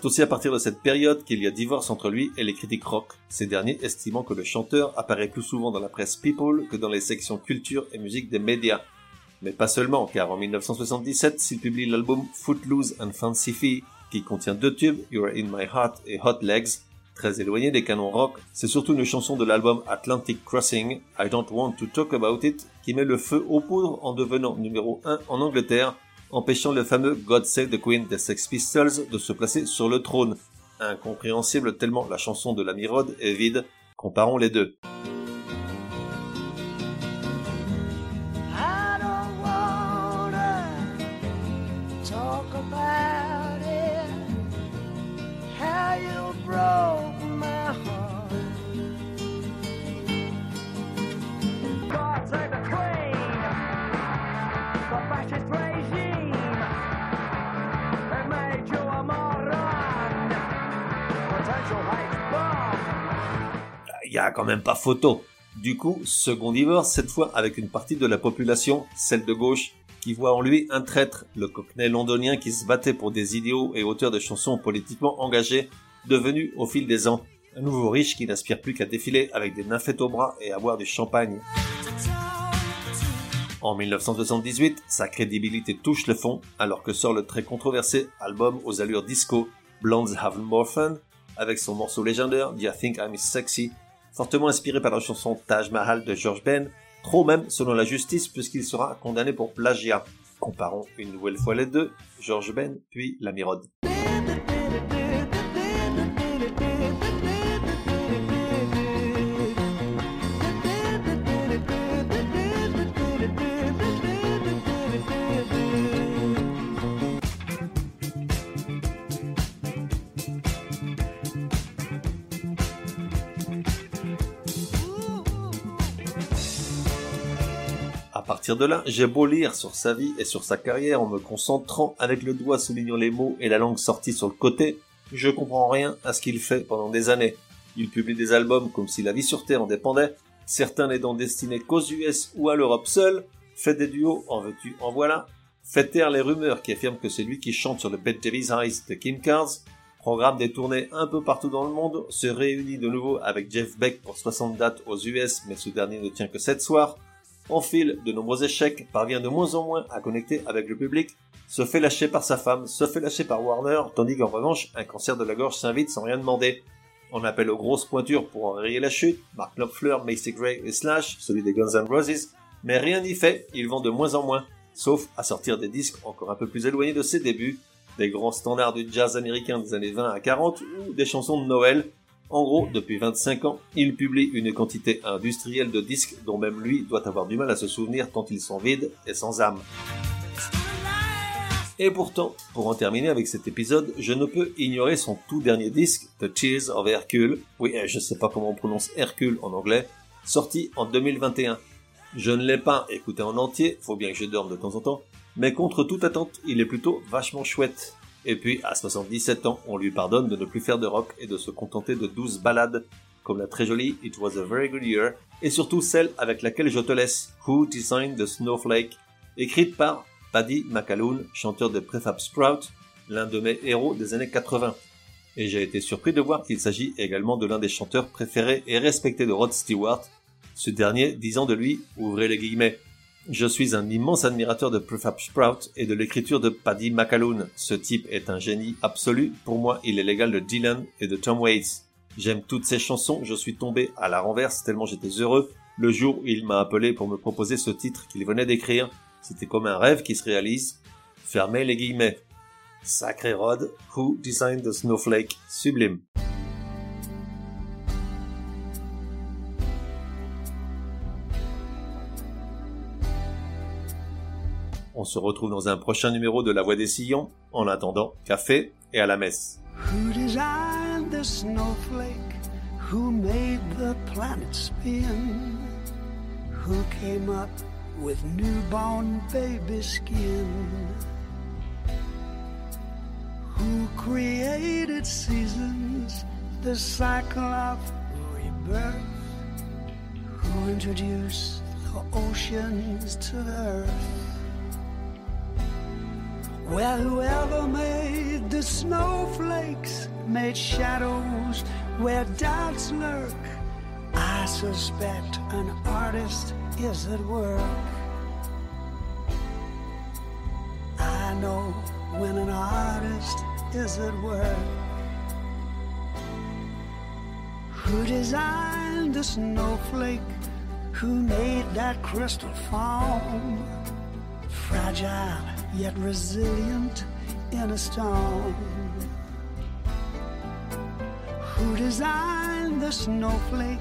C'est 0.00 0.06
aussi 0.06 0.22
à 0.22 0.26
partir 0.26 0.50
de 0.50 0.58
cette 0.58 0.80
période 0.80 1.24
qu'il 1.24 1.42
y 1.42 1.46
a 1.46 1.50
divorce 1.50 1.90
entre 1.90 2.08
lui 2.08 2.32
et 2.38 2.42
les 2.42 2.54
critiques 2.54 2.84
rock, 2.84 3.12
ces 3.28 3.46
derniers 3.46 3.78
estimant 3.82 4.22
que 4.22 4.32
le 4.32 4.44
chanteur 4.44 4.98
apparaît 4.98 5.28
plus 5.28 5.42
souvent 5.42 5.70
dans 5.70 5.78
la 5.78 5.90
presse 5.90 6.16
People 6.16 6.66
que 6.70 6.78
dans 6.78 6.88
les 6.88 7.02
sections 7.02 7.36
culture 7.36 7.84
et 7.92 7.98
musique 7.98 8.30
des 8.30 8.38
médias. 8.38 8.80
Mais 9.42 9.52
pas 9.52 9.68
seulement, 9.68 10.06
car 10.06 10.30
en 10.30 10.38
1977, 10.38 11.38
s'il 11.38 11.58
publie 11.58 11.84
l'album 11.84 12.22
Footloose 12.32 12.94
and 12.98 13.10
Fancy 13.12 13.52
Fee, 13.52 13.84
qui 14.10 14.22
contient 14.22 14.54
deux 14.54 14.74
tubes, 14.74 15.00
You're 15.10 15.32
in 15.36 15.48
My 15.54 15.64
Heart 15.64 16.00
et 16.06 16.18
Hot 16.24 16.38
Legs, 16.40 16.78
très 17.14 17.42
éloigné 17.42 17.70
des 17.70 17.84
canons 17.84 18.08
rock, 18.08 18.38
c'est 18.54 18.68
surtout 18.68 18.94
une 18.94 19.04
chanson 19.04 19.36
de 19.36 19.44
l'album 19.44 19.82
Atlantic 19.86 20.42
Crossing, 20.46 21.02
I 21.18 21.28
Don't 21.28 21.50
Want 21.50 21.72
to 21.72 21.84
Talk 21.84 22.14
About 22.14 22.38
It, 22.42 22.66
qui 22.82 22.94
met 22.94 23.04
le 23.04 23.18
feu 23.18 23.44
aux 23.46 23.60
poudres 23.60 24.02
en 24.02 24.14
devenant 24.14 24.56
numéro 24.56 25.02
1 25.04 25.18
en 25.28 25.42
Angleterre 25.42 25.94
empêchant 26.32 26.72
le 26.72 26.84
fameux 26.84 27.14
God 27.14 27.44
Save 27.44 27.70
the 27.70 27.80
Queen 27.80 28.06
des 28.06 28.18
Sex 28.18 28.46
Pistols 28.46 29.08
de 29.10 29.18
se 29.18 29.32
placer 29.32 29.66
sur 29.66 29.88
le 29.88 30.02
trône. 30.02 30.36
Incompréhensible 30.80 31.76
tellement 31.76 32.06
la 32.08 32.16
chanson 32.16 32.52
de 32.52 32.62
l'ami 32.62 32.86
Rod 32.86 33.14
est 33.20 33.34
vide, 33.34 33.64
comparons 33.96 34.38
les 34.38 34.50
deux. 34.50 34.76
Il 64.10 64.14
y 64.14 64.18
a 64.18 64.32
quand 64.32 64.44
même 64.44 64.62
pas 64.62 64.74
photo. 64.74 65.22
Du 65.56 65.76
coup, 65.76 66.00
second 66.04 66.52
divorce, 66.52 66.90
cette 66.90 67.10
fois 67.10 67.30
avec 67.34 67.58
une 67.58 67.68
partie 67.68 67.96
de 67.96 68.06
la 68.06 68.18
population, 68.18 68.84
celle 68.96 69.24
de 69.24 69.32
gauche, 69.32 69.72
qui 70.00 70.14
voit 70.14 70.34
en 70.34 70.40
lui 70.40 70.66
un 70.70 70.80
traître, 70.80 71.26
le 71.36 71.46
cockney 71.46 71.88
londonien 71.88 72.36
qui 72.36 72.50
se 72.50 72.66
battait 72.66 72.94
pour 72.94 73.12
des 73.12 73.36
idéaux 73.36 73.72
et 73.74 73.84
auteur 73.84 74.10
de 74.10 74.18
chansons 74.18 74.58
politiquement 74.58 75.22
engagés, 75.22 75.68
devenu 76.06 76.52
au 76.56 76.66
fil 76.66 76.86
des 76.86 77.06
ans 77.06 77.22
un 77.56 77.60
nouveau 77.60 77.90
riche 77.90 78.16
qui 78.16 78.26
n'aspire 78.26 78.60
plus 78.60 78.74
qu'à 78.74 78.86
défiler 78.86 79.30
avec 79.32 79.54
des 79.54 79.64
nymphètes 79.64 80.00
au 80.00 80.08
bras 80.08 80.36
et 80.40 80.52
à 80.52 80.58
boire 80.58 80.76
du 80.76 80.86
champagne. 80.86 81.40
En 83.60 83.74
1978, 83.76 84.82
sa 84.88 85.08
crédibilité 85.08 85.76
touche 85.76 86.06
le 86.06 86.14
fond 86.14 86.40
alors 86.58 86.82
que 86.82 86.92
sort 86.92 87.12
le 87.12 87.26
très 87.26 87.42
controversé 87.42 88.08
album 88.18 88.58
aux 88.64 88.80
allures 88.80 89.04
disco 89.04 89.48
Blondes 89.82 90.16
Have 90.20 90.38
More 90.38 90.68
Fun 90.68 90.98
avec 91.36 91.58
son 91.58 91.74
morceau 91.74 92.04
légendaire 92.04 92.52
Do 92.52 92.60
You 92.60 92.70
Think 92.78 92.98
I'm 92.98 93.16
Sexy, 93.16 93.72
fortement 94.12 94.48
inspiré 94.48 94.80
par 94.80 94.90
la 94.90 95.00
chanson 95.00 95.40
Taj 95.46 95.70
Mahal 95.70 96.04
de 96.04 96.14
George 96.14 96.42
Ben, 96.44 96.70
trop 97.02 97.24
même 97.24 97.48
selon 97.48 97.72
la 97.72 97.84
justice 97.84 98.28
puisqu'il 98.28 98.64
sera 98.64 98.98
condamné 99.00 99.32
pour 99.32 99.52
plagiat. 99.52 100.04
Comparons 100.38 100.86
une 100.98 101.12
nouvelle 101.12 101.38
fois 101.38 101.54
les 101.54 101.66
deux, 101.66 101.92
George 102.20 102.52
Ben 102.52 102.78
puis 102.90 103.16
la 103.20 103.32
Mirode. 103.32 103.66
Partir 128.40 128.56
de 128.56 128.64
là, 128.64 128.82
j'ai 128.86 129.06
beau 129.06 129.26
lire 129.26 129.54
sur 129.54 129.74
sa 129.74 129.92
vie 129.92 130.14
et 130.18 130.24
sur 130.24 130.44
sa 130.44 130.56
carrière 130.56 131.02
en 131.02 131.06
me 131.06 131.18
concentrant 131.18 131.94
avec 131.98 132.22
le 132.22 132.32
doigt 132.32 132.58
soulignant 132.58 132.96
les 132.96 133.10
mots 133.10 133.36
et 133.38 133.50
la 133.50 133.58
langue 133.58 133.76
sortie 133.76 134.14
sur 134.14 134.28
le 134.28 134.32
côté, 134.32 134.78
je 135.12 135.28
comprends 135.28 135.68
rien 135.68 135.98
à 136.04 136.14
ce 136.14 136.22
qu'il 136.22 136.40
fait 136.40 136.60
pendant 136.60 136.88
des 136.88 137.10
années. 137.10 137.36
Il 137.76 137.90
publie 137.90 138.14
des 138.14 138.32
albums 138.32 138.70
comme 138.70 138.88
si 138.88 139.02
la 139.02 139.12
vie 139.12 139.22
sur 139.22 139.44
Terre 139.44 139.60
en 139.60 139.66
dépendait, 139.66 140.16
certains 140.46 140.88
n'étant 140.88 141.12
destinés 141.12 141.60
qu'aux 141.60 141.82
US 141.82 142.32
ou 142.34 142.48
à 142.48 142.56
l'Europe 142.56 142.86
seule, 142.86 143.26
fait 143.56 143.74
des 143.74 143.88
duos 143.88 144.24
en 144.26 144.40
veux-tu 144.40 144.74
en 144.80 144.90
voilà, 144.90 145.26
fait 145.62 145.88
taire 145.88 146.08
les 146.08 146.22
rumeurs 146.22 146.62
qui 146.62 146.72
affirment 146.72 146.96
que 146.96 147.10
c'est 147.10 147.24
lui 147.24 147.40
qui 147.40 147.52
chante 147.52 147.80
sur 147.80 147.90
le 147.90 147.98
Bed 147.98 148.20
Davis 148.22 148.48
Eyes 148.48 148.84
de 148.88 148.94
Kim 148.94 149.20
Carnes, 149.20 149.50
programme 149.98 150.38
des 150.38 150.50
tournées 150.50 150.88
un 150.92 151.06
peu 151.06 151.22
partout 151.22 151.50
dans 151.50 151.64
le 151.64 151.74
monde, 151.74 152.06
se 152.08 152.26
réunit 152.26 152.78
de 152.78 152.88
nouveau 152.88 153.18
avec 153.22 153.50
Jeff 153.50 153.76
Beck 153.76 154.00
pour 154.00 154.16
60 154.16 154.56
dates 154.56 154.82
aux 154.86 154.96
US, 154.96 155.42
mais 155.46 155.56
ce 155.56 155.68
dernier 155.68 156.00
ne 156.00 156.08
tient 156.08 156.26
que 156.26 156.38
7 156.38 156.62
soirs, 156.62 156.96
enfile 157.52 157.98
de 158.04 158.12
nombreux 158.12 158.44
échecs, 158.44 158.88
parvient 158.92 159.20
de 159.20 159.28
moins 159.28 159.54
en 159.54 159.64
moins 159.64 159.86
à 159.90 160.00
connecter 160.00 160.42
avec 160.46 160.68
le 160.68 160.76
public, 160.76 161.10
se 161.48 161.64
fait 161.64 161.80
lâcher 161.80 162.08
par 162.08 162.22
sa 162.22 162.36
femme, 162.36 162.66
se 162.66 162.86
fait 162.86 163.00
lâcher 163.00 163.24
par 163.24 163.44
Warner, 163.44 163.82
tandis 163.94 164.16
qu'en 164.16 164.28
revanche, 164.28 164.70
un 164.74 164.84
cancer 164.84 165.16
de 165.16 165.24
la 165.24 165.34
gorge 165.34 165.56
s'invite 165.56 165.90
sans 165.90 166.02
rien 166.02 166.16
demander. 166.16 166.62
On 167.12 167.24
appelle 167.24 167.50
aux 167.50 167.56
grosses 167.56 167.84
pointures 167.84 168.28
pour 168.28 168.44
en 168.44 168.52
rayer 168.52 168.78
la 168.78 168.90
chute, 168.90 169.20
Mark 169.36 169.56
Knopfler, 169.56 169.96
Macy 170.04 170.32
Gray 170.32 170.62
et 170.64 170.70
Slash, 170.70 171.16
celui 171.18 171.42
des 171.42 171.52
Guns 171.52 171.74
N' 171.74 171.88
Roses, 171.88 172.28
mais 172.62 172.78
rien 172.78 173.00
n'y 173.00 173.14
fait, 173.14 173.48
il 173.52 173.68
vend 173.68 173.80
de 173.80 173.90
moins 173.90 174.14
en 174.14 174.24
moins, 174.24 174.44
sauf 174.74 175.08
à 175.16 175.24
sortir 175.24 175.58
des 175.58 175.68
disques 175.68 175.96
encore 176.04 176.30
un 176.30 176.36
peu 176.36 176.46
plus 176.46 176.66
éloignés 176.66 176.92
de 176.92 177.02
ses 177.02 177.18
débuts, 177.18 177.58
des 177.98 178.10
grands 178.10 178.32
standards 178.32 178.72
du 178.72 178.86
jazz 178.90 179.16
américain 179.16 179.58
des 179.58 179.74
années 179.74 179.90
20 179.90 180.10
à 180.10 180.20
40 180.20 180.62
ou 180.62 180.94
des 180.94 181.04
chansons 181.04 181.42
de 181.42 181.46
Noël, 181.46 181.90
en 182.30 182.44
gros, 182.44 182.68
depuis 182.72 182.98
25 182.98 183.44
ans, 183.44 183.60
il 183.74 183.96
publie 183.96 184.30
une 184.32 184.52
quantité 184.52 185.00
industrielle 185.04 185.72
de 185.72 185.80
disques 185.80 186.14
dont 186.24 186.38
même 186.38 186.60
lui 186.60 186.82
doit 186.82 187.06
avoir 187.08 187.26
du 187.26 187.36
mal 187.36 187.50
à 187.50 187.56
se 187.56 187.66
souvenir 187.66 188.10
tant 188.10 188.24
ils 188.30 188.40
sont 188.40 188.58
vides 188.58 188.92
et 189.06 189.14
sans 189.14 189.40
âme. 189.40 189.58
Et 191.80 191.90
pourtant, 191.90 192.36
pour 192.52 192.68
en 192.68 192.74
terminer 192.74 193.08
avec 193.08 193.26
cet 193.26 193.48
épisode, 193.48 193.92
je 193.98 194.12
ne 194.12 194.26
peux 194.26 194.52
ignorer 194.58 194.96
son 194.96 195.18
tout 195.28 195.40
dernier 195.40 195.70
disque, 195.70 196.08
The 196.20 196.32
Tears 196.32 196.68
of 196.68 196.86
Hercule, 196.86 197.40
oui, 197.58 197.74
je 197.86 197.98
sais 197.98 198.18
pas 198.18 198.28
comment 198.28 198.50
on 198.50 198.54
prononce 198.54 198.90
Hercule 198.96 199.38
en 199.42 199.52
anglais, 199.52 199.88
sorti 200.24 200.70
en 200.76 200.84
2021. 200.84 201.58
Je 202.16 202.30
ne 202.30 202.44
l'ai 202.44 202.58
pas 202.58 202.86
écouté 202.90 203.22
en 203.22 203.36
entier, 203.38 203.78
faut 203.80 203.96
bien 203.96 204.12
que 204.12 204.18
je 204.18 204.26
dorme 204.26 204.50
de 204.50 204.56
temps 204.56 204.74
en 204.76 204.80
temps, 204.80 205.02
mais 205.36 205.52
contre 205.52 205.82
toute 205.82 206.04
attente, 206.04 206.40
il 206.46 206.60
est 206.60 206.66
plutôt 206.66 207.02
vachement 207.10 207.44
chouette. 207.44 207.96
Et 208.24 208.36
puis, 208.36 208.60
à 208.64 208.74
77 208.74 209.46
ans, 209.46 209.60
on 209.66 209.78
lui 209.78 209.90
pardonne 209.90 210.28
de 210.28 210.36
ne 210.36 210.44
plus 210.44 210.60
faire 210.60 210.78
de 210.78 210.86
rock 210.86 211.14
et 211.18 211.26
de 211.26 211.38
se 211.38 211.50
contenter 211.50 211.94
de 211.94 212.06
douze 212.06 212.38
ballades, 212.38 212.84
comme 213.24 213.38
la 213.38 213.46
très 213.46 213.66
jolie 213.66 213.96
It 214.02 214.18
Was 214.18 214.38
a 214.38 214.44
Very 214.44 214.68
Good 214.68 214.82
Year, 214.82 215.12
et 215.42 215.50
surtout 215.50 215.80
celle 215.80 216.10
avec 216.18 216.42
laquelle 216.42 216.68
je 216.68 216.80
te 216.80 216.92
laisse, 216.92 217.32
Who 217.46 217.66
Designed 217.66 218.18
the 218.18 218.26
Snowflake, 218.26 218.98
écrite 219.36 219.76
par 219.76 220.04
Paddy 220.32 220.64
McAloon, 220.68 221.24
chanteur 221.32 221.70
de 221.70 221.80
Prefab 221.80 222.18
Sprout, 222.20 222.70
l'un 223.08 223.26
de 223.26 223.40
mes 223.40 223.58
héros 223.64 223.94
des 223.94 224.14
années 224.14 224.30
80. 224.30 224.74
Et 225.36 225.48
j'ai 225.48 225.62
été 225.62 225.80
surpris 225.80 226.12
de 226.12 226.20
voir 226.20 226.42
qu'il 226.42 226.60
s'agit 226.60 226.94
également 226.98 227.36
de 227.36 227.46
l'un 227.46 227.58
des 227.58 227.68
chanteurs 227.68 228.08
préférés 228.08 228.62
et 228.66 228.78
respectés 228.78 229.26
de 229.26 229.32
Rod 229.32 229.52
Stewart, 229.52 230.02
ce 230.54 230.70
dernier 230.70 231.12
disant 231.12 231.46
de 231.46 231.54
lui, 231.54 231.80
ouvrez 231.96 232.28
les 232.28 232.36
guillemets, 232.36 232.78
je 233.28 233.46
suis 233.46 233.76
un 233.76 233.88
immense 233.90 234.24
admirateur 234.24 234.70
de 234.70 234.78
Prefab 234.78 235.18
Sprout 235.18 235.70
et 235.76 235.86
de 235.86 235.94
l'écriture 235.94 236.40
de 236.40 236.48
Paddy 236.48 236.90
McAloon. 236.90 237.48
Ce 237.54 237.74
type 237.74 238.06
est 238.10 238.30
un 238.30 238.38
génie 238.38 238.76
absolu. 238.82 239.32
Pour 239.44 239.58
moi, 239.58 239.80
il 239.84 239.98
est 239.98 240.04
l'égal 240.04 240.32
de 240.32 240.38
Dylan 240.38 240.84
et 241.00 241.06
de 241.06 241.16
Tom 241.16 241.38
Waits. 241.40 241.84
J'aime 242.16 242.42
toutes 242.42 242.64
ses 242.64 242.78
chansons. 242.78 243.20
Je 243.22 243.34
suis 243.34 243.56
tombé 243.56 243.90
à 243.96 244.08
la 244.08 244.20
renverse 244.20 244.64
tellement 244.64 244.86
j'étais 244.86 245.08
heureux 245.08 245.50
le 245.78 245.90
jour 245.90 246.18
où 246.18 246.26
il 246.26 246.46
m'a 246.46 246.60
appelé 246.60 246.92
pour 246.92 247.08
me 247.08 247.16
proposer 247.16 247.56
ce 247.56 247.70
titre 247.70 248.06
qu'il 248.08 248.24
venait 248.26 248.46
d'écrire. 248.46 248.90
C'était 249.22 249.46
comme 249.46 249.66
un 249.66 249.78
rêve 249.78 250.02
qui 250.02 250.14
se 250.14 250.24
réalise. 250.24 250.78
Fermez 251.16 251.64
les 251.64 251.76
guillemets. 251.76 252.18
Sacré 252.82 253.34
Rod, 253.34 253.70
who 253.94 254.16
designed 254.22 254.62
the 254.62 254.72
snowflake? 254.72 255.38
Sublime. 255.48 256.00
On 265.00 265.04
se 265.04 265.18
retrouve 265.18 265.48
dans 265.48 265.66
un 265.66 265.78
prochain 265.78 266.10
numéro 266.10 266.42
de 266.42 266.52
La 266.52 266.60
Voix 266.60 266.76
des 266.76 266.86
Sillons. 266.86 267.30
En 267.52 267.66
attendant, 267.68 268.12
café 268.26 268.74
et 268.92 269.00
à 269.00 269.06
la 269.06 269.16
messe. 269.16 269.58
Who 269.74 270.12
designed 270.12 271.10
the 271.10 271.24
snowflake? 271.24 272.36
Who 272.92 273.10
made 273.10 273.60
the 273.78 273.96
planet 274.12 274.54
spin? 274.54 275.56
Who 276.66 276.74
came 277.00 277.30
up 277.30 277.48
with 277.98 278.22
newborn 278.36 279.22
baby 279.32 279.80
skin? 279.80 280.46
Who 283.56 283.88
created 283.96 285.06
seasons, 285.06 286.26
the 286.62 286.76
cycle 286.76 287.40
of 287.40 287.78
rebirth? 288.34 288.94
Who 290.42 290.68
introduced 290.68 291.62
the 291.84 292.02
oceans 292.12 293.16
to 293.30 293.36
the 293.36 293.86
earth? 293.86 294.29
Well, 296.70 296.98
whoever 296.98 297.66
made 297.66 298.48
the 298.48 298.62
snowflakes 298.62 300.08
made 300.28 300.56
shadows 300.56 301.62
where 301.98 302.24
doubts 302.38 302.92
lurk. 302.92 303.34
I 304.14 304.46
suspect 304.46 305.38
an 305.50 305.68
artist 305.84 306.54
is 306.78 307.08
at 307.08 307.18
work. 307.26 307.60
I 311.00 311.34
know 311.40 311.72
when 312.20 312.38
an 312.38 312.50
artist 312.50 313.38
is 313.74 313.98
at 313.98 314.14
work. 314.22 314.56
Who 317.72 318.06
designed 318.06 319.14
the 319.14 319.24
snowflake? 319.24 320.30
Who 320.92 321.14
made 321.14 321.64
that 321.74 322.00
crystal 322.00 322.54
foam? 322.70 323.58
Fragile 324.48 325.59
yet 325.74 325.96
resilient 325.98 327.04
in 327.52 327.70
a 327.70 327.78
storm. 327.78 328.54
Who 331.40 331.76
designed 331.76 332.80
the 332.82 332.90
snowflake? 332.90 333.78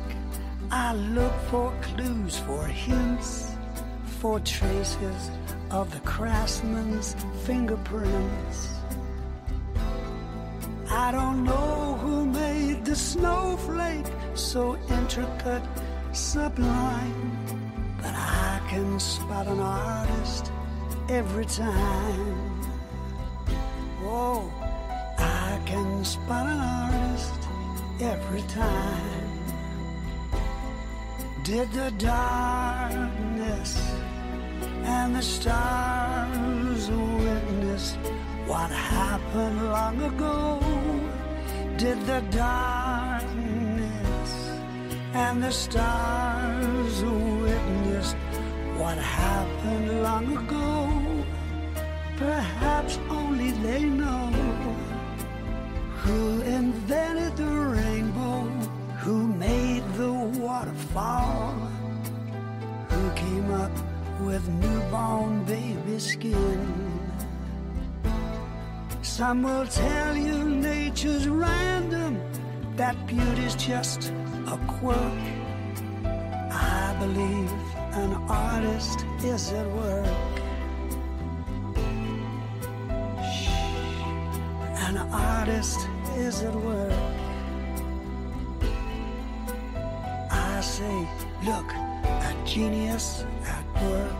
I 0.71 0.93
look 0.93 1.33
for 1.49 1.73
clues, 1.81 2.37
for 2.39 2.65
hints, 2.65 3.55
for 4.19 4.39
traces 4.41 5.31
of 5.71 5.91
the 5.91 5.99
craftsman's 6.01 7.15
fingerprints. 7.43 8.69
I 10.91 11.11
don't 11.11 11.43
know 11.43 11.97
who 12.01 12.25
made 12.25 12.85
the 12.85 12.95
snowflake 12.95 14.05
so 14.33 14.77
intricate, 14.89 15.63
sublime, 16.11 17.31
but 17.97 18.13
I 18.13 18.61
can 18.69 18.99
spot 18.99 19.47
an 19.47 19.59
artist 19.59 20.51
every 21.09 21.45
time. 21.45 22.61
Oh, 24.03 24.51
I 25.17 25.59
can 25.65 26.05
spot 26.05 26.45
an 26.45 26.59
artist 26.59 27.33
every 27.99 28.43
time. 28.43 29.29
Did 31.43 31.71
the 31.71 31.91
darkness 31.97 33.91
and 34.83 35.15
the 35.15 35.21
stars 35.21 36.91
witness 36.91 37.95
what 38.45 38.69
happened 38.69 39.71
long 39.71 39.99
ago? 40.03 40.59
Did 41.77 42.05
the 42.05 42.21
darkness 42.29 44.31
and 45.13 45.41
the 45.41 45.51
stars 45.51 47.03
what 48.79 48.97
happened? 48.97 49.39
long 50.01 50.37
ago. 50.37 51.25
Perhaps 52.17 52.97
only 53.09 53.51
they 53.51 53.83
know 53.83 54.27
who 56.03 56.41
invented 56.41 57.35
the 57.37 57.53
rainbow, 57.77 58.41
who 59.03 59.27
made 59.27 59.83
the 59.93 60.11
waterfall, 60.11 61.51
who 62.89 63.03
came 63.23 63.51
up 63.51 63.71
with 64.21 64.47
newborn 64.63 65.43
baby 65.43 65.99
skin. 65.99 66.59
Some 69.01 69.43
will 69.43 69.67
tell 69.67 70.15
you 70.15 70.49
nature's 70.49 71.27
random, 71.27 72.19
that 72.75 72.95
beauty's 73.07 73.55
just 73.55 74.11
a 74.47 74.57
quirk. 74.67 75.23
I 76.51 76.95
believe 76.99 77.68
an 77.93 78.13
artist 78.29 79.05
is 79.23 79.51
at 79.51 79.67
work. 79.71 80.05
Shh, 83.23 83.49
an 84.87 84.97
artist 85.11 85.87
is 86.17 86.43
at 86.43 86.55
work. 86.55 86.93
I 90.31 90.61
say, 90.61 91.07
look, 91.45 91.71
a 91.73 92.33
genius 92.45 93.25
at 93.45 93.83
work. 93.83 94.15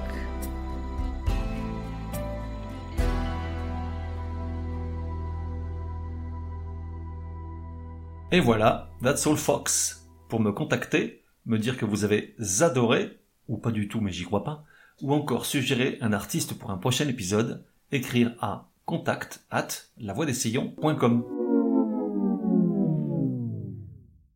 Et 8.32 8.42
voilà, 8.42 8.92
that's 9.02 9.26
all 9.26 9.36
Fox. 9.36 10.08
Pour 10.28 10.40
me 10.40 10.52
contacter, 10.52 11.24
me 11.48 11.58
dire 11.58 11.78
que 11.78 11.86
vous 11.86 12.04
avez 12.04 12.36
adoré, 12.62 13.19
ou 13.50 13.58
pas 13.58 13.72
du 13.72 13.90
tout 13.90 14.00
mais 14.00 14.12
j'y 14.12 14.24
crois 14.24 14.46
pas, 14.46 14.64
ou 15.02 15.14
encore 15.14 15.46
suggérer 15.46 15.98
un 16.00 16.14
artiste 16.14 16.58
pour 16.58 16.72
un 16.72 16.78
prochain 16.78 17.08
épisode, 17.08 17.66
écrire 17.92 18.36
à 18.40 18.70
contact 18.86 19.46
at 19.52 19.68
lavoidessillon.com. 19.98 21.49